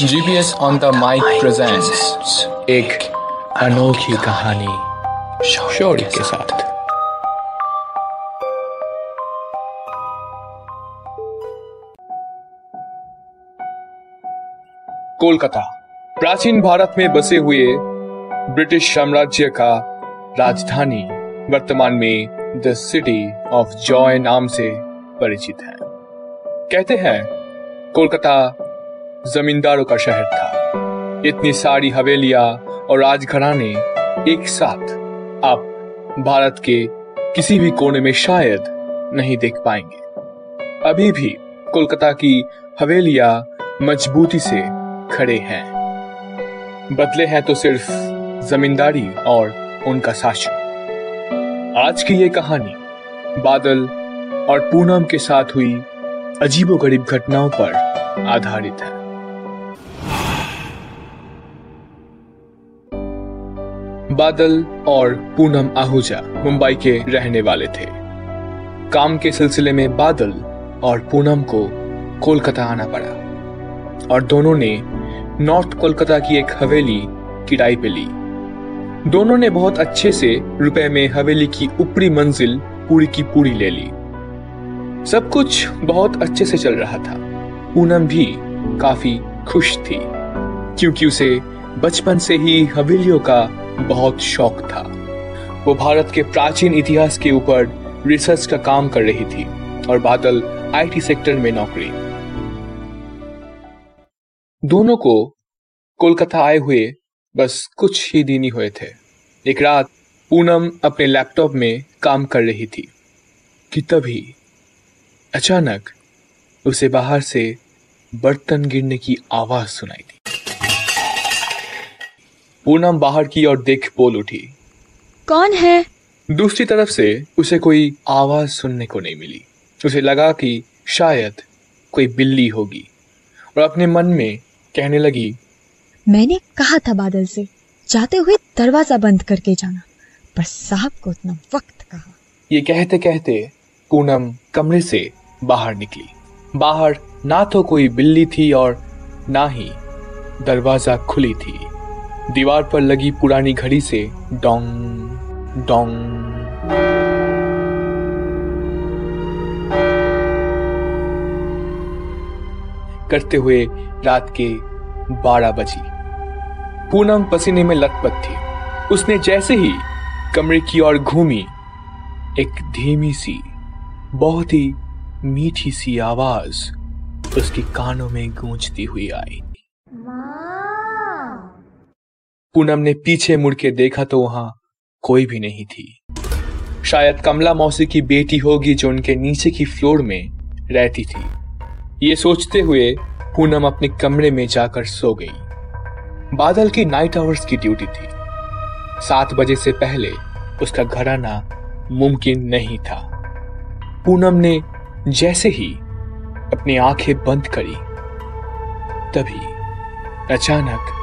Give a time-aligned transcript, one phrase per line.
[0.00, 2.00] GPS on the mic presents
[2.70, 3.02] एक
[3.56, 6.48] अनोखी कहानी शौर्य के साथ।
[15.20, 15.60] कोलकाता
[16.20, 17.66] प्राचीन भारत में बसे हुए
[18.54, 20.00] ब्रिटिश साम्राज्य का
[20.38, 21.08] राजधानी
[21.52, 22.26] वर्तमान में
[22.66, 24.70] द सिटी ऑफ़ जॉय नाम से
[25.20, 25.76] परिचित है।
[26.72, 27.24] कहते हैं
[27.92, 28.56] कोलकाता
[29.26, 32.52] जमींदारों का शहर था। इतनी सारी हवेलियाँ
[32.90, 33.70] और राजघराने
[34.32, 34.82] एक साथ
[35.44, 35.58] आप
[36.18, 36.88] भारत के
[37.34, 38.64] किसी भी कोने में शायद
[39.14, 39.96] नहीं देख पाएँगे।
[40.88, 41.38] अभी भी
[41.72, 42.44] कोलकाता की
[42.80, 43.46] हवेलियाँ
[43.82, 44.60] मजबूती से
[45.16, 45.64] खड़े हैं।
[46.92, 47.86] बदले हैं तो सिर्फ़
[48.46, 49.54] जमींदारी और
[49.86, 50.50] उनका शासन।
[51.86, 52.74] आज की ये कहानी
[53.42, 53.80] बादल
[54.50, 55.82] और पूनम के साथ हुई
[56.42, 57.72] अजीबोगरीब घटनाओं पर
[58.28, 59.03] आधारित है।
[64.16, 67.86] बादल और पूनम आहूजा मुंबई के रहने वाले थे।
[68.90, 70.30] काम के सिलसिले में बादल
[70.84, 71.68] और पूनम को
[72.20, 74.82] कोलकाता आना पड़ा। और दोनों ने
[75.40, 77.00] नॉर्थ कोलकाता की एक हवेली
[77.48, 78.06] किराए पे ली।
[79.10, 83.70] दोनों ने बहुत अच्छे से रुपए में हवेली की ऊपरी मंजिल पूरी की पूरी ले
[83.70, 83.90] ली।
[85.10, 87.16] सब कुछ बहुत अच्छे से चल रहा था।
[87.74, 88.26] पूनम भी
[88.80, 89.98] काफ़ी खुश थी,
[90.78, 91.40] क्योंकि उसे
[91.78, 93.40] बचपन से ही हवेलियों का
[93.80, 94.82] बहुत शौक था।
[95.64, 97.66] वो भारत के प्राचीन इतिहास के ऊपर
[98.06, 99.44] रिसर्च का काम कर रही थी
[99.86, 100.42] और बादल
[100.74, 101.90] आईटी सेक्टर में नौकरी।
[104.68, 105.36] दोनों को
[105.98, 106.94] कोलकाता आए हुए
[107.36, 108.86] बस कुछ ही दिन ही हुए थे।
[109.46, 109.88] एक रात
[110.30, 112.88] पूनम अपने लैपटॉप में काम कर रही थी
[113.72, 114.34] कि तभी
[115.34, 115.90] अचानक
[116.66, 117.56] उसे बाहर से
[118.14, 120.13] बर्तन गिरने की आवाज़ सुनाई दी।
[122.64, 124.54] पूनम बाहर की और देख बोल उठी।
[125.28, 125.84] कौन है?
[126.30, 129.44] दूसरी तरफ़ से उसे कोई आवाज़ सुनने को नहीं मिली।
[129.86, 131.34] उसे लगा कि शायद
[131.92, 132.88] कोई बिल्ली होगी।
[133.56, 134.38] और अपने मन में
[134.74, 135.36] कहने लगी
[136.08, 137.46] मैंने कहा था बादल से
[137.88, 139.80] जाते हुए दरवाज़ा बंद करके जाना।
[140.36, 142.14] पर साहब को उतना वक्त कहा।
[142.52, 143.50] ये कहते कहते
[143.90, 145.10] पूनम कमरे से
[145.44, 146.08] बाहर निकली।
[146.56, 148.82] बाहर ना तो कोई बिल्ली थी और
[149.28, 149.70] ना ही
[150.44, 151.58] दरवाज़ा खुली थी।
[152.30, 154.64] दीवार पर लगी पुरानी घड़ी से डोंग
[155.66, 156.14] डोंग।
[163.10, 163.66] करते हुए
[164.04, 164.48] रात के
[165.14, 165.80] बारह बजी।
[166.90, 168.34] पूनम पसीने में लथपथ थी।
[168.94, 169.72] उसने जैसे ही
[170.34, 171.46] कमरे की ओर घूमी,
[172.40, 173.40] एक धीमी सी,
[174.12, 174.74] बहुत ही
[175.24, 176.72] मीठी सी आवाज़
[177.36, 179.42] उसके कानों में गूंजती हुई आई।
[182.54, 184.60] पूनम ने पीछे मुड़ के देखा तो वहाँ
[185.02, 186.02] कोई भी नहीं थी।
[186.84, 190.30] शायद कमला मौसी की बेटी होगी जो उनके नीचे की फ्लोर में
[190.70, 191.24] रहती थी।
[192.08, 195.32] ये सोचते हुए पूनम अपने कमरे में जाकर सो गई।
[196.36, 198.08] बादल की नाइट आवर्स की ड्यूटी थी।
[199.00, 200.12] सात बजे से पहले
[200.62, 201.36] उसका घर आना
[201.90, 203.10] मुमकिन नहीं था।
[204.06, 204.60] पूनम ने
[205.08, 205.72] जैसे ही
[206.54, 207.76] अपनी आँखें बंद करी,
[209.12, 209.40] तभी
[210.34, 211.00] अचानक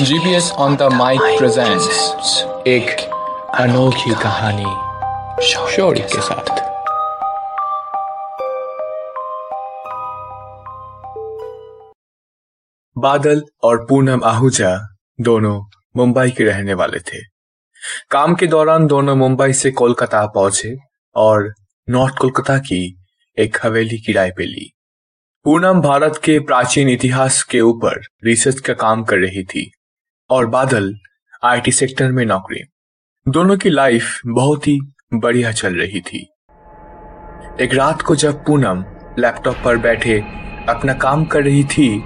[0.00, 1.86] GPS on the mic presents
[2.66, 3.00] एक
[3.54, 6.60] अनोखी कहानी शौर्य के साथ
[12.98, 15.64] बादल और पूनम आहूजा दोनों
[15.96, 17.18] मुंबई के रहने वाले थे।
[18.10, 20.76] काम के दौरान दोनों मुंबई से कोलकाता पहुँचे
[21.14, 21.54] और
[21.90, 23.02] नॉर्थ कोलकाता की
[23.38, 24.72] एक हवेली किराए पे ली।
[25.44, 29.72] पूनम भारत के प्राचीन इतिहास के ऊपर रिसर्च का काम कर रही थी।
[30.30, 30.94] और बादल
[31.44, 32.62] आईटी सेक्टर में नौकरी।
[33.28, 34.78] दोनों की लाइफ बहुत ही
[35.14, 36.26] बढ़िया चल रही थी।
[37.60, 38.84] एक रात को जब पूनम
[39.18, 40.20] लैपटॉप पर बैठे
[40.68, 42.00] अपना काम कर रही थी,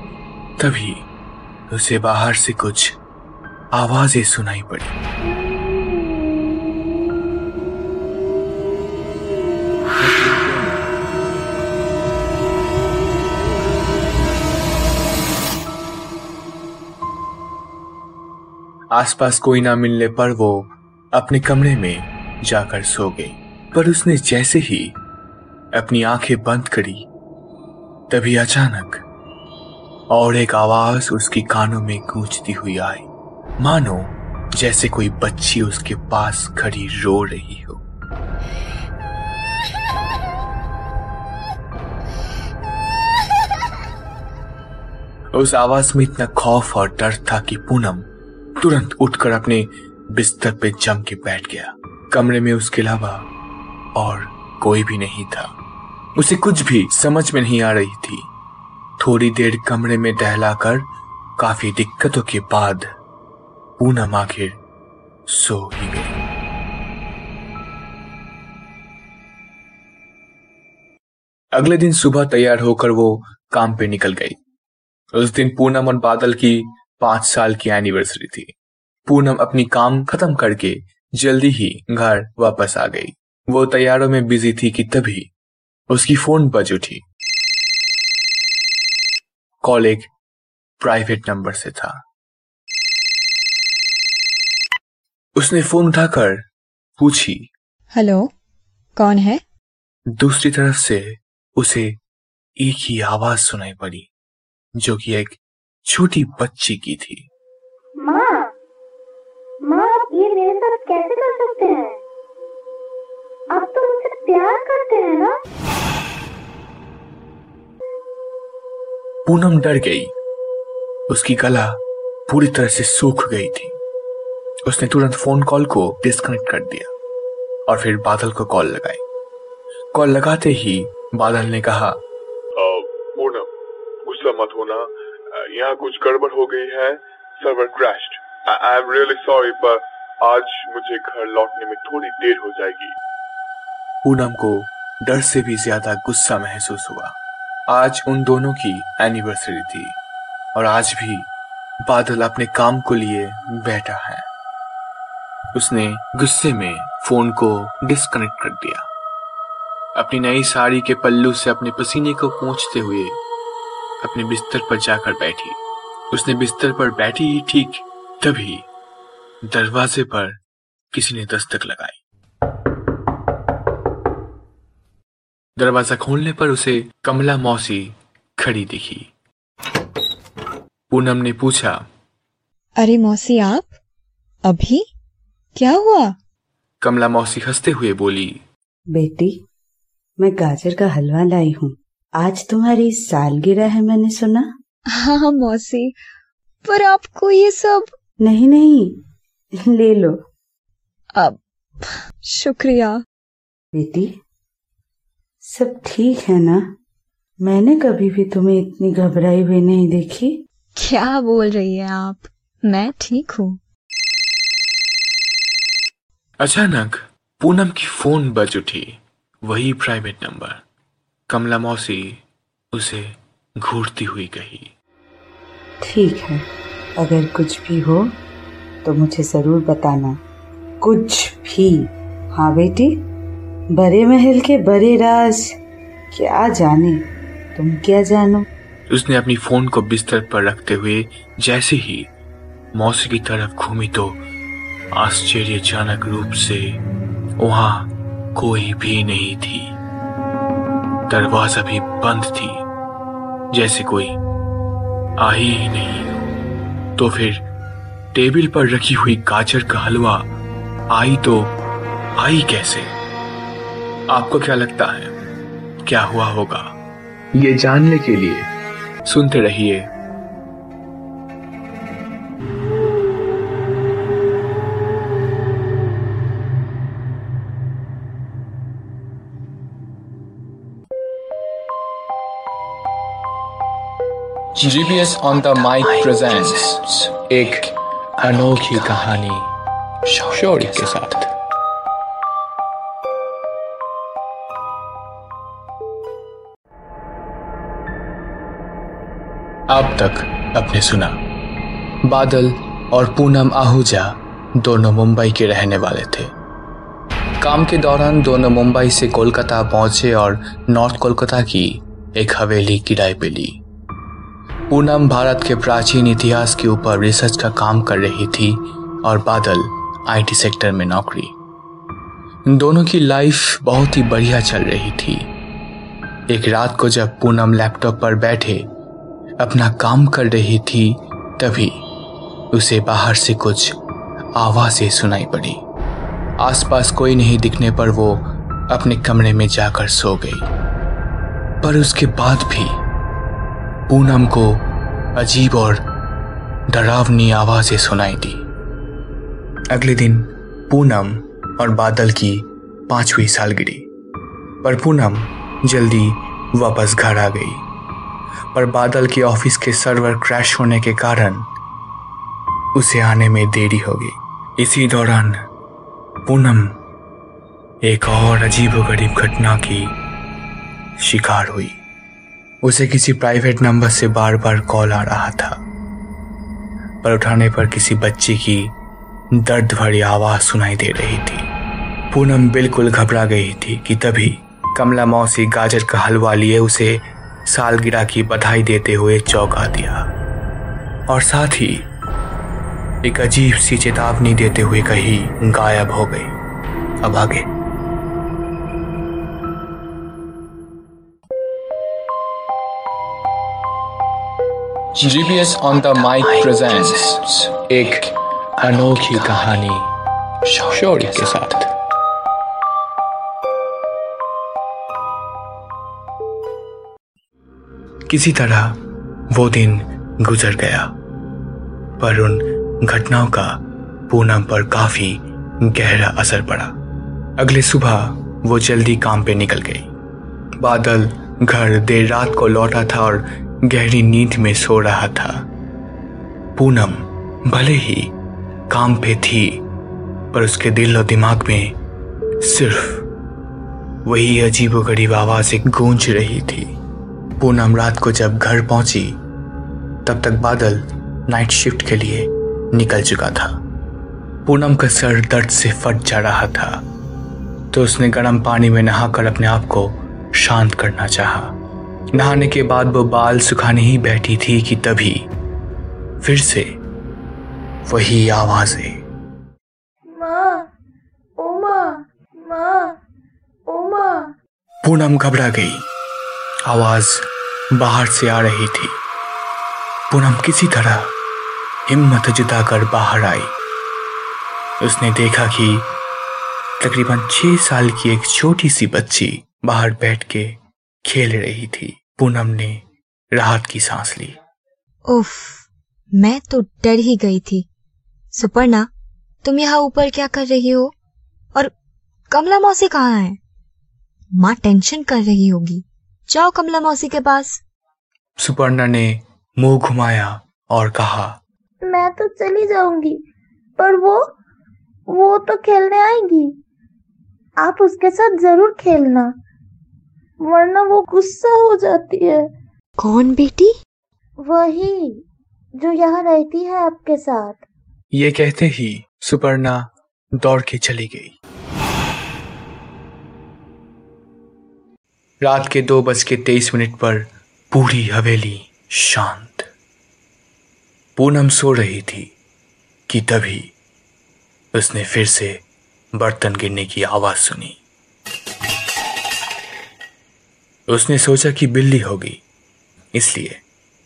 [0.62, 0.94] तभी
[1.72, 2.96] उसे बाहर से कुछ
[3.72, 5.33] आवाज़ें सुनाई पड़ी।
[18.94, 20.70] आसपास कोई ना मिलने पर वो
[21.14, 21.96] अपने कमरे में
[22.44, 23.32] जाकर सो गई।
[23.75, 24.93] पर उसने जैसे ही
[25.75, 27.06] अपनी आँखें बंद करी,
[28.12, 28.96] तभी अचानक
[30.11, 33.00] और एक आवाज़ उसकी कानों में गूंजती हुई आई।
[33.61, 34.05] मानो
[34.56, 37.75] जैसे कोई बच्ची उसके पास खड़ी रो रही हो।
[45.38, 48.13] उस आवाज़ में इतना खौफ और डर था कि पूनम
[48.62, 49.66] तुरंत उठकर अपने
[50.10, 51.74] बिस्तर पे जम के बैठ गया।
[52.12, 53.10] कमरे में उसके अलावा
[53.96, 54.24] और
[54.62, 55.44] कोई भी नहीं था।
[56.18, 58.22] उसे कुछ भी समझ में नहीं आ रही थी।
[59.06, 60.80] थोड़ी देर कमरे में टहलाकर
[61.40, 62.84] काफ़ी दिक्कतों के बाद
[63.78, 64.52] पूनम आखिर
[65.28, 66.22] सो ही गई।
[71.52, 73.22] अगले दिन सुबह तैयार होकर वो
[73.52, 74.30] काम पे निकल गई।
[75.14, 76.64] उस दिन पूनम और बादल की
[77.00, 78.52] पाँच साल की एनिवर्सरी थी।
[79.06, 80.76] पूनम अपनी काम खत्म करके
[81.14, 83.06] जल्दी ही घर वापस आ गई।
[83.49, 85.31] वो तैयारों में बिज़ी थी कि तभी
[85.91, 87.00] उसकी फ़ोन बज उठी।
[89.62, 90.00] कॉल एक
[90.81, 92.00] प्राइवेट नंबर से था।
[95.37, 96.43] उसने फ़ोन उठाकर
[96.99, 97.49] पूछी
[97.97, 98.32] हेलो
[98.97, 99.40] कौन है?
[100.08, 101.17] दूसरी तरफ़ से
[101.56, 101.85] उसे
[102.61, 104.08] एक ही आवाज़ सुनाई पड़ी
[104.76, 105.29] जो कि एक
[105.86, 107.16] छोटी बच्ची की थी।
[107.94, 108.52] माँ
[109.62, 111.90] माँ आप ये मेरे साथ कैसे कर सकते हैं?
[113.50, 115.36] आप तो मुझसे प्यार करते हैं ना?
[119.28, 120.04] पूनम डर गई।
[121.10, 121.66] उसकी गला
[122.30, 123.70] पूरी तरह से सूख गई थी।
[124.69, 126.90] उसने तुरंत फ़ोन कॉल को डिस्कनेक्ट कर दिया
[127.69, 128.96] और फिर बादल को कॉल लगाई।
[129.94, 130.84] कॉल लगाते ही
[131.14, 131.90] बादल ने कहा
[133.16, 133.44] पूनम
[134.06, 134.87] गुस्सा मत होना
[135.64, 136.94] यहाँ कुछ गड़बड़ हो गई है
[137.40, 138.16] server crashed
[138.49, 139.78] I am really sorry पर
[140.25, 140.43] आज
[140.75, 142.90] मुझे घर लौटने में थोड़ी देर हो जाएगी।
[144.05, 144.50] पूनम को
[145.02, 147.11] डर से भी ज़्यादा गुस्सा महसूस हुआ।
[147.70, 149.87] आज उन दोनों की एनिवर्सरी थी,
[150.56, 151.16] और आज भी
[151.88, 153.26] बादल अपने काम को लिए
[153.64, 154.22] बैठा है।
[155.56, 156.75] उसने गुस्से में
[157.08, 157.52] फ़ोन को
[157.84, 158.87] डिस्कनेक्ट कर दिया।
[159.96, 163.08] अपनी नई साड़ी के पल्लू से अपने पसीने को पोंछते हुए
[164.04, 165.50] अपने बिस्तर पर जाकर बैठी।
[166.12, 167.68] उसने बिस्तर पर बैठी ही ठीक
[168.22, 168.58] तभी
[169.44, 170.36] दरवाजे पर
[170.92, 172.00] किसी ने दस्तक लगाई।
[175.58, 177.92] दरवाज़ा खोलने पर उसे कमला मौसी
[178.38, 179.12] खड़ी दिखी।
[180.90, 181.86] पूनम ने पूछा
[182.76, 183.64] अरे मौसी आप?
[184.44, 184.84] अभी?
[185.56, 186.14] क्या हुआ?
[186.82, 188.40] कमला मौसी हँसते हुए बोली
[188.88, 189.46] बेटी
[190.20, 191.83] मैं गाजर का हलवा लाई हूँ।
[192.14, 194.40] आज तुम्हारी सालगिरह है मैंने सुना।
[194.88, 195.93] हाँ मौसी
[196.64, 197.84] पर आपको ये सब
[198.20, 200.11] नहीं नहीं ले लो।
[201.14, 201.38] अब
[202.25, 202.96] शुक्रिया।
[203.72, 204.20] बेटी
[205.43, 206.76] सब ठीक है ना?
[207.40, 210.31] मैंने कभी भी तुम्हें इतनी घबराई हुई नहीं देखी।
[210.76, 212.19] क्या बोल रही है आप?
[212.64, 213.58] मैं ठीक हूँ।
[216.40, 216.96] अचानक
[217.40, 218.87] पूनम की फ़ोन बज उठी
[219.43, 220.63] वही प्राइवेट नंबर
[221.34, 221.96] कमला मौसी
[222.72, 223.04] उसे
[223.56, 224.70] घूरती हुई कही।
[225.82, 226.40] ठीक है
[226.98, 228.04] अगर कुछ भी हो
[228.86, 230.16] तो मुझे ज़रूर बताना।
[230.82, 231.69] कुछ भी।
[232.36, 232.88] हाँ बेटी?
[233.75, 235.50] बड़े महल के बड़े राज।
[236.16, 236.94] क्या जाने?
[237.56, 238.44] तुम क्या जानो?
[238.92, 241.04] उसने अपनी फ़ोन को बिस्तर पर रखते हुए
[241.40, 242.04] जैसे ही
[242.76, 244.08] मौसी की तरफ़ घूमी तो
[244.98, 246.60] आश्चर्यजनक रूप से
[247.38, 249.74] वहाँ कोई भी नहीं थी।
[251.11, 252.49] दरवाज़ा भी बंद थी।
[253.61, 254.08] जैसे कोई
[255.20, 257.40] आई ही नहीं। तो फिर
[258.14, 260.16] टेबल पर रखी हुई गाजर का हलवा
[260.90, 261.40] आई तो
[262.18, 262.80] आई कैसे?
[264.11, 265.08] आपको क्या लगता है?
[265.84, 266.70] क्या हुआ होगा?
[267.37, 268.42] ये जानने के लिए
[269.04, 269.87] सुनते रहिए
[284.64, 286.52] GPS on the mic presents
[287.33, 287.64] एक
[288.18, 291.14] अनोखी कहानी शौर्य के साथ।
[299.71, 300.25] अब तक
[300.56, 301.09] आपने सुना,
[302.09, 302.52] बादल
[302.92, 304.14] और पूनम आहूजा
[304.56, 306.25] दोनों मुंबई के रहने वाले थे।
[307.42, 310.40] काम के दौरान दोनों मुंबई से कोलकाता पहुँचे और
[310.71, 311.83] नॉर्थ कोलकाता की
[312.16, 313.63] एक हवेली किराए पे ली।
[314.71, 318.52] पूनम भारत के प्राचीन इतिहास के ऊपर रिसर्च का काम कर रही थी
[319.04, 319.59] और बादल
[320.09, 321.28] आईटी सेक्टर में नौकरी।
[322.56, 325.14] दोनों की लाइफ बहुत ही बढ़िया चल रही थी।
[326.30, 328.54] एक रात को जब पूनम लैपटॉप पर बैठे,
[329.40, 331.71] अपना काम कर रही थी, तभी
[332.59, 333.75] उसे बाहर से कुछ
[334.37, 335.56] आवाज़ें सुनाई पड़ी।
[336.40, 338.14] आसपास कोई नहीं दिखने पर वो
[338.71, 340.40] अपने कमरे में जाकर सो गई।
[341.61, 342.84] पर उसके बाद भी
[343.88, 344.53] पूनम को
[345.21, 345.75] अजीब और
[346.71, 348.33] डरावनी आवाज़ें सुनाई दी।
[349.75, 350.17] अगले दिन
[350.71, 351.11] पूनम
[351.61, 352.43] और बादल की
[352.91, 353.83] पांचवी सालगिरह
[354.64, 355.17] पर पूनम
[355.69, 356.09] जल्दी
[356.59, 357.53] वापस घर आ गई।
[358.55, 361.35] पर बादल के ऑफ़िस के सर्वर क्रैश होने के कारण
[362.76, 365.33] उसे आने में देरी हो गई। इसी दौरान
[366.29, 366.69] पूनम
[367.87, 369.88] एक और अजीबोगरीब घटना की
[371.00, 371.71] शिकार हुई।
[372.64, 375.56] उसे किसी प्राइवेट नंबर से बार बार कॉल आ रहा था।
[377.04, 378.71] पर उठाने पर किसी बच्चे की
[379.35, 381.38] दर्द भरी आवाज़ सुनाई दे रही थी।
[382.12, 384.38] पूनम बिल्कुल घबरा गई थी कि तभी
[384.76, 387.00] कमला मौसी गाजर का हलवा लिए उसे
[387.47, 389.94] सालगिरह की बधाई देते हुए चौंका दिया।
[391.11, 391.85] और साथ ही
[393.09, 396.26] एक अजीब सी चेतावनी देते हुए कहीं, गायब हो गई।
[397.04, 397.63] अब आगे।
[405.02, 406.90] GPS on the mic presents
[407.72, 408.04] एक
[408.58, 411.54] अनोखी कहानी शौर्य के साथ।
[418.10, 418.74] किसी तरह
[419.32, 419.80] वो दिन
[420.20, 420.86] गुजर गया,
[422.02, 423.58] पर उन घटनाओं का
[424.10, 425.18] पूनम पर काफ़ी
[425.62, 426.64] गहरा असर पड़ा।
[427.42, 427.96] अगले सुबह
[428.48, 429.84] वो जल्दी काम पे निकल गई।
[430.60, 431.10] बादल
[431.42, 435.33] घर देर रात को लौटा था और गहरी नींद में सो रहा था।
[436.59, 436.90] पूनम
[437.50, 438.09] भले ही
[438.73, 439.49] काम पे थी,
[440.35, 441.73] पर उसके दिल और दिमाग में
[442.47, 442.92] सिर्फ़
[444.09, 446.66] वही अजीबोगरीब आवाज़ें गूंज रही थी।
[447.40, 449.04] पूनम रात को जब घर पहुँची,
[450.06, 450.83] तब तक बादल
[451.30, 452.26] नाइट शिफ्ट के लिए
[452.76, 453.49] निकल चुका था।
[454.47, 456.71] पूनम का सर दर्द से फट जा रहा था
[457.75, 459.90] तो उसने गर्म पानी में नहाकर अपने आप को
[460.35, 461.40] शांत करना चाहा।
[462.14, 465.26] नहाने के बाद वो बाल सुखाने ही बैठी थी कि तभी
[466.26, 466.62] फिर से
[467.90, 469.04] वही आवाज़ें।
[474.87, 475.78] पूनम घबरा गई।
[476.66, 477.09] आवाज़
[477.73, 478.88] बाहर से आ रही थी।
[480.12, 481.06] पूनम किसी तरह
[481.90, 483.42] हिम्मत जुटाकर बाहर आई।
[484.83, 485.80] उसने देखा कि
[486.85, 490.56] तकरीबन छह साल की एक छोटी सी बच्ची बाहर बैठ के
[491.06, 492.66] खेल रही थी। पूनम ने
[493.33, 494.35] राहत की सांस ली।
[495.04, 495.30] उफ
[496.12, 497.64] मैं तो डर ही गई थी।
[498.33, 498.87] सुपर्णा
[499.44, 500.85] तुम यहाँ ऊपर क्या कर रही हो?
[501.54, 501.71] और
[502.30, 503.35] कमला मौसी कहाँ है?
[504.30, 505.83] माँ टेंशन कर रही होगी।
[506.28, 507.59] जाओ कमला मौसी के पास।
[508.38, 509.21] सुपर्णा ने
[509.56, 510.28] मुँह घुमाया
[510.71, 511.26] और कहा
[511.83, 513.16] मैं तो चली जाऊँगी
[513.78, 514.18] पर वो
[515.09, 516.47] वो तो खेलने आएगी।
[517.56, 519.33] आप उसके साथ ज़रूर खेलना।
[520.44, 523.72] वरना वो गुस्सा हो जाती है। कौन बेटी?
[524.38, 525.24] वही
[525.76, 527.52] जो यहाँ रहती है आपके साथ।
[528.14, 529.90] ये कहते ही सुपर्णा
[530.34, 531.38] दौड़ के चली गई।
[535.42, 537.18] रात के दो बज के तेईस मिनट पर
[537.72, 538.60] पूरी हवेली
[538.90, 539.74] शांत।
[541.16, 542.36] पूनम सो रही थी
[543.10, 543.72] कि तभी
[544.74, 545.60] उसने फिर से
[546.14, 547.80] बर्तन गिरने की आवाज़ सुनी।
[550.88, 552.43] उसने सोचा कि बिल्ली होगी
[553.14, 553.61] इसलिए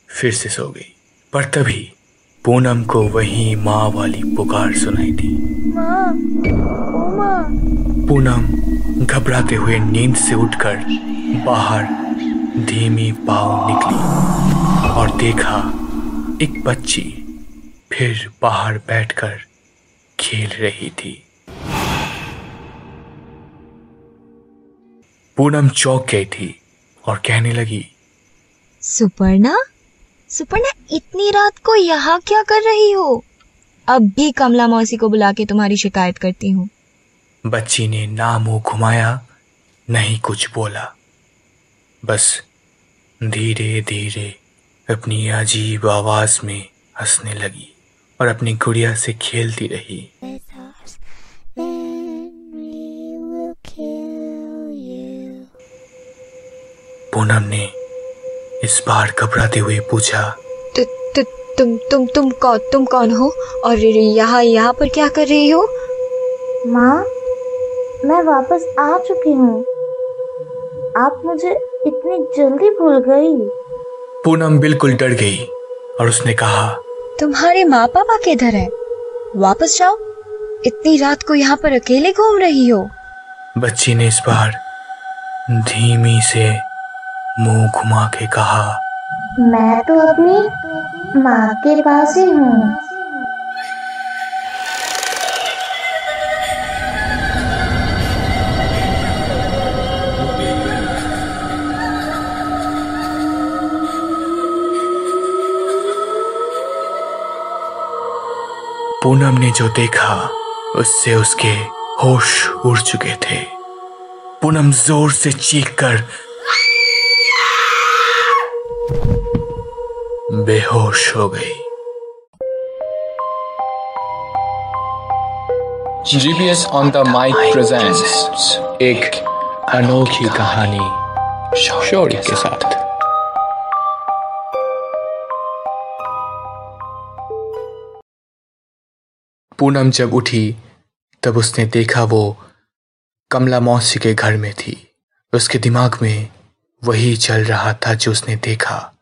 [0.08, 0.94] फिर से सो गई।
[1.32, 1.92] पर तभी
[2.44, 5.28] पूनम को वही माँ वाली पुकार सुनाई दी।
[5.74, 7.44] माँ ओ माँ।
[8.08, 8.46] पूनम
[9.04, 10.76] घबराते हुए नींद से उठकर
[11.46, 11.84] बाहर
[12.64, 13.98] धीमी पाव निकली
[14.90, 15.58] और देखा
[16.42, 17.24] एक बच्ची
[17.92, 19.40] फिर बाहर बैठकर
[20.20, 21.22] खेल रही थी।
[25.36, 26.57] पूनम चौंक गई थी।
[27.08, 27.84] और कहने लगी
[28.82, 29.56] सुपर्णा
[30.30, 33.24] सुपर्णा इतनी रात को यहाँ क्या कर रही हो?
[33.88, 36.68] अब भी कमला मौसी को बुला के तुम्हारी शिकायत करती हूँ।
[37.46, 39.20] बच्ची ने ना मुँह घुमाया
[39.90, 40.84] नहीं कुछ बोला।
[42.04, 42.42] बस
[43.20, 44.28] धीरे धीरे
[44.88, 46.68] अपनी अजीब आवाज़ में
[47.00, 47.74] हंसने लगी
[48.20, 50.00] और अपनी गुड़िया से खेलती रही।
[57.18, 57.64] पूनम ने
[58.64, 60.36] इस बार घबराते हुए पूछा
[60.76, 61.22] तु, तु,
[61.58, 63.32] तुम तुम तुम कौन तुम कौन हो?
[63.64, 65.62] और यहाँ यहाँ पर क्या कर रही हो?
[66.66, 67.04] माँ
[68.04, 69.60] मैं वापस आ चुकी हूँ।
[70.96, 71.50] आप मुझे
[71.86, 73.34] इतनी जल्दी भूल गई।
[74.24, 75.44] पूनम बिल्कुल डर गई
[76.00, 76.68] और उसने कहा
[77.20, 78.68] तुम्हारे माँ पापा किधर है?
[79.36, 79.98] वापस जाओ।
[80.66, 82.88] इतनी रात को यहाँ पर अकेले घूम रही हो।
[83.58, 84.52] बच्ची ने इस बार
[85.50, 86.67] धीमी से
[87.40, 88.80] मुँह घुमा के कहा
[89.40, 92.74] मैं तो अपनी माँ के पास ही हूँ।
[109.02, 110.14] पूनम ने जो देखा
[110.76, 111.52] उससे उसके
[112.02, 113.42] होश उड़ चुके थे।
[114.42, 116.02] पूनम ज़ोर से चीख कर
[120.32, 121.54] बेहोश हो गई।
[126.04, 128.02] GPS on the mic presents
[128.82, 129.24] एक
[129.74, 132.78] अनोखी कहानी शौर्य के साथ।
[139.58, 140.56] पूनम जब उठी
[141.22, 142.36] तब उसने देखा वो
[143.30, 144.94] कमला मौसी के घर में थी।
[145.34, 146.28] उसके दिमाग में
[146.84, 148.94] वही चल रहा था जो उसने देखा।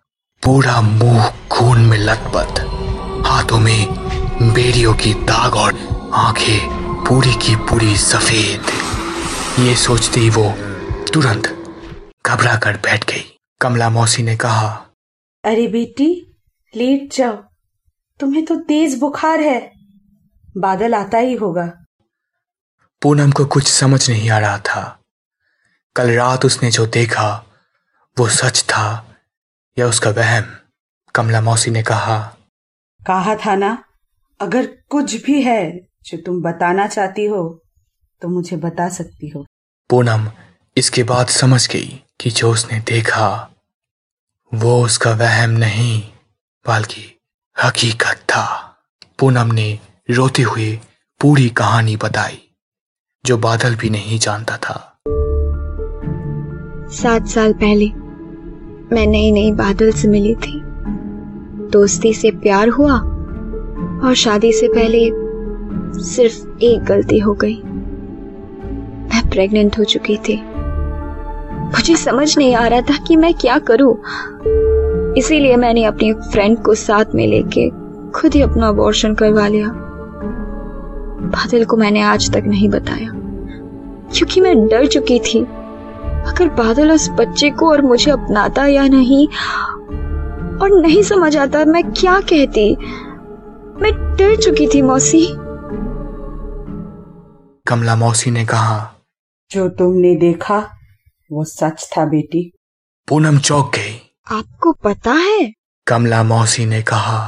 [0.47, 2.61] पूरा मुँह खून में लथपथ।
[3.27, 3.87] हाथों में
[4.55, 5.79] बेड़ियों की दाग और
[6.15, 6.69] आँखें
[7.05, 8.63] पूरी की पूरी सफ़ेद।
[9.61, 10.45] ये सोचते ही वो
[11.13, 11.49] तुरंत
[12.27, 14.69] घबरा कर बैठ गई। कमला मौसी ने कहा
[15.45, 16.37] अरे बेटी
[16.77, 17.37] लेट जाओ।
[18.21, 19.73] तुम्हें तो तेज बुखार है।
[20.57, 21.67] बादल आता ही होगा।
[23.03, 25.01] पूनम को कुछ समझ नहीं आ रहा था।
[25.97, 27.45] कल रात उसने जो देखा
[28.19, 29.03] वो सच था।
[29.79, 30.45] या उसका वहम
[31.15, 32.19] कमला मौसी ने कहा
[33.01, 33.85] कहा था ना
[34.41, 35.63] अगर कुछ भी है
[36.05, 37.43] जो तुम बताना चाहती हो
[38.23, 39.45] तो मुझे बता सकती हो।
[39.91, 40.31] पूनम
[40.77, 43.29] इसके बाद समझ गई कि जो उसने देखा
[44.55, 46.03] वो उसका वहम नहीं
[46.67, 47.05] बल्कि
[47.57, 48.45] हकीकत था।
[49.19, 49.69] पूनम ने
[50.11, 50.81] रोते हुए
[51.21, 52.43] पूरी कहानी बताई
[53.25, 54.77] जो बादल भी नहीं जानता था।
[56.93, 58.06] सात साल पहले
[58.93, 60.61] मैं नई नई बादल से मिली थी।
[61.73, 62.95] दोस्ती से प्यार हुआ
[64.05, 64.99] और शादी से पहले
[66.05, 67.57] सिर्फ़ एक गलती हो गई।
[69.05, 70.37] मैं प्रेग्नेंट हो चुकी थी।
[71.67, 73.97] मुझे समझ नहीं आ रहा था कि मैं क्या करूँ।
[75.17, 77.69] इसीलिए मैंने अपनी फ्रेंड को साथ में लेके
[78.11, 79.73] खुद ही अपना अबॉर्शन करवा लिया।
[81.27, 83.11] बादल को मैंने आज तक नहीं बताया,
[84.15, 85.47] क्योंकि मैं डर चुकी थी।
[86.27, 89.27] अगर बादल उस बच्चे को और मुझे अपनाता या नहीं
[90.59, 92.77] और नहीं समझ आता मैं क्या कहती?
[93.83, 95.27] मैं डर चुकी थी मौसी।
[97.67, 98.79] कमला मौसी ने कहा
[99.51, 100.59] जो तुमने देखा
[101.33, 102.51] वो सच था बेटी।
[103.09, 103.95] पूनम चौक गई।
[104.33, 105.53] आपको पता है?
[105.87, 107.19] कमला मौसी ने कहा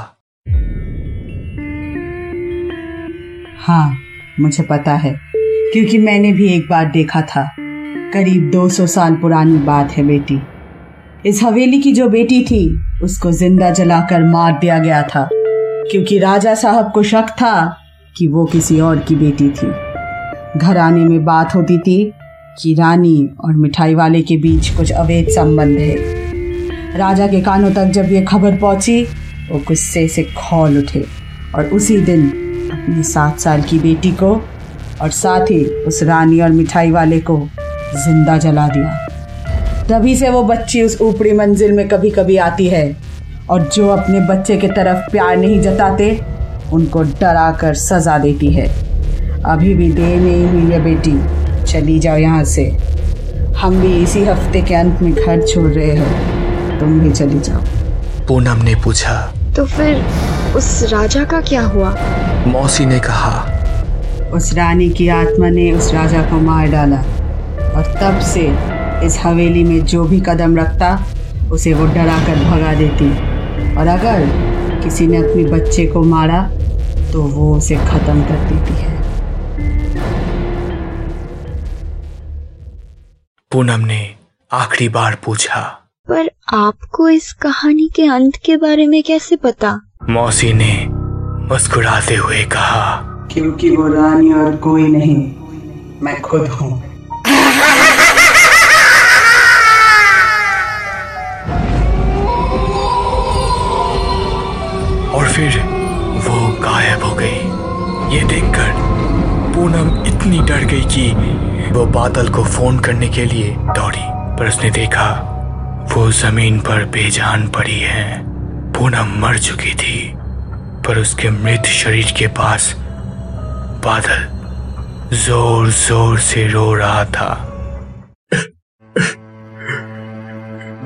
[3.61, 3.97] हाँ
[4.41, 5.15] मुझे पता है
[5.73, 7.68] क्योंकि मैंने भी एक बार देखा था।
[8.13, 10.39] करीब 200 साल पुरानी बात है बेटी।
[11.27, 12.61] इस हवेली की जो बेटी थी,
[13.03, 17.77] उसको ज़िंदा जलाकर मार दिया गया था, क्योंकि राजा साहब को शक था
[18.17, 19.67] कि वो किसी और की बेटी थी।
[20.59, 22.13] घर आने में बात होती थी
[22.63, 27.91] कि रानी और मिठाई वाले के बीच कुछ अवैध संबंध है। राजा के कानों तक
[27.91, 29.03] जब ये खबर पहुँची,
[29.53, 31.05] वो गुस्से से खोल उठे
[31.55, 32.29] और उसी दिन
[32.73, 34.35] अपनी सात साल की बेटी को
[35.03, 37.49] और साथ ही उस रानी और मिठाई वाले को
[37.95, 39.07] ज़िंदा जला दिया।
[39.89, 42.97] तभी से वो बच्ची उस ऊपरी मंजिल में कभी कभी आती है
[43.51, 46.11] और जो अपने बच्चे के तरफ़ प्यार नहीं जताते
[46.73, 48.67] उनको डरा कर सजा देती है।
[49.45, 51.17] अभी भी देर नहीं हुई है बेटी।
[51.65, 52.65] चली जाओ यहाँ से।
[53.57, 57.61] हम भी इसी हफ़्ते के अंत में घर छोड़ रहे हैं। तुम भी चली जाओ।
[58.29, 59.15] पूनम ने पूछा।
[59.57, 60.05] तो फिर
[60.57, 61.97] उस राजा का क्या हुआ?
[62.47, 67.03] मौसी ने कहा। उस रानी की आत्मा ने उस राजा को मार डाला।
[67.79, 68.47] और तब से
[69.07, 70.89] इस हवेली में जो भी कदम रखता
[71.53, 73.11] उसे वो डरा कर भगा देती।
[73.77, 74.27] और अगर
[74.83, 76.43] किसी ने अपने बच्चे को मारा
[77.13, 78.97] तो वो उसे खत्म कर देती है।
[83.53, 84.01] पूनम ने
[84.51, 85.61] आखिरी बार पूछा
[86.09, 89.81] पर आपको इस कहानी के अंत के बारे में कैसे पता?
[90.11, 90.75] मौसी ने
[91.49, 92.85] मुस्कुराते हुए कहा
[93.33, 95.17] क्योंकि वो रानी और कोई नहीं
[96.03, 96.88] मैं खुद हूँ।
[105.39, 105.59] फिर
[106.23, 108.71] वो गायब हो गई। ये देखकर
[109.55, 114.07] पूनम इतनी डर गई कि वो बादल को फ़ोन करने के लिए दौड़ी।
[114.39, 115.07] पर उसने देखा,
[115.95, 118.19] वो ज़मीन पर बेजान पड़ी है।
[118.73, 120.13] पूनम मर चुकी थी,
[120.87, 122.75] पर उसके मृत शरीर के पास
[123.87, 127.33] बादल ज़ोर ज़ोर से रो रहा था।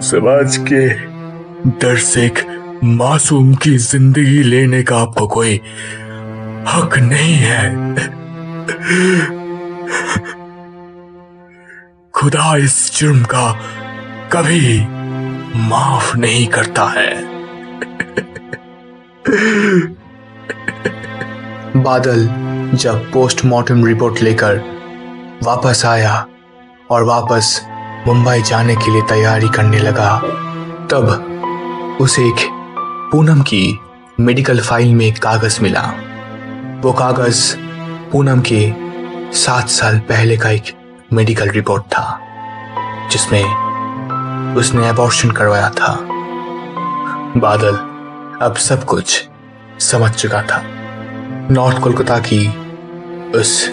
[0.02, 0.88] समाज के
[1.80, 2.48] दर्शक
[2.84, 5.54] मासूम की ज़िंदगी लेने का आपको कोई
[6.68, 7.94] हक नहीं है।
[12.14, 13.50] खुदा इस जुर्म का
[14.32, 14.80] कभी
[15.68, 17.14] माफ़ नहीं करता है।
[21.82, 22.26] बादल
[22.74, 24.58] जब पोस्टमार्टम रिपोर्ट लेकर
[25.44, 26.14] वापस आया
[26.90, 27.60] और वापस
[28.06, 30.16] मुंबई जाने के लिए तैयारी करने लगा,
[30.92, 32.50] तब उसे एक
[33.12, 33.78] पूनम की
[34.20, 35.80] मेडिकल फ़ाइल में कागज़ मिला।
[36.80, 37.56] वो कागज़
[38.12, 38.72] पूनम के
[39.36, 40.62] सात साल पहले का एक
[41.12, 42.20] मेडिकल रिपोर्ट था,
[43.10, 43.44] जिसमें
[44.54, 45.98] उसने अबॉर्शन करवाया था।
[47.36, 47.76] बादल
[48.42, 49.28] अब सब कुछ
[49.80, 50.62] समझ चुका था।
[51.50, 52.48] नॉर्थ कोलकाता की
[53.30, 53.70] उस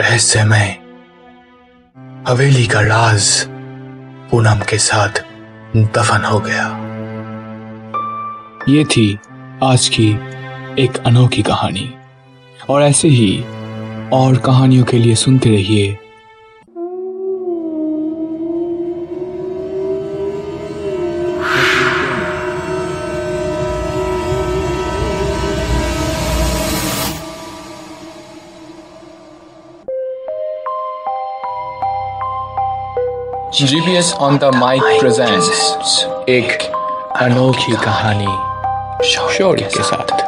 [0.00, 0.76] रहस्यमय
[2.28, 3.46] हवेली का राज
[4.30, 5.24] पूनम के साथ
[5.76, 6.85] दफन हो गया।
[8.68, 9.18] ये थी
[9.62, 10.10] आज की
[10.82, 11.94] एक अनोखी कहानी।
[12.70, 13.44] और ऐसे ही
[14.12, 15.98] और कहानियों के लिए सुनते रहिए।
[33.62, 36.72] GPS on the mic presents एक
[37.16, 38.45] अनोखी कहानी।
[39.04, 40.25] शौर्य के साथ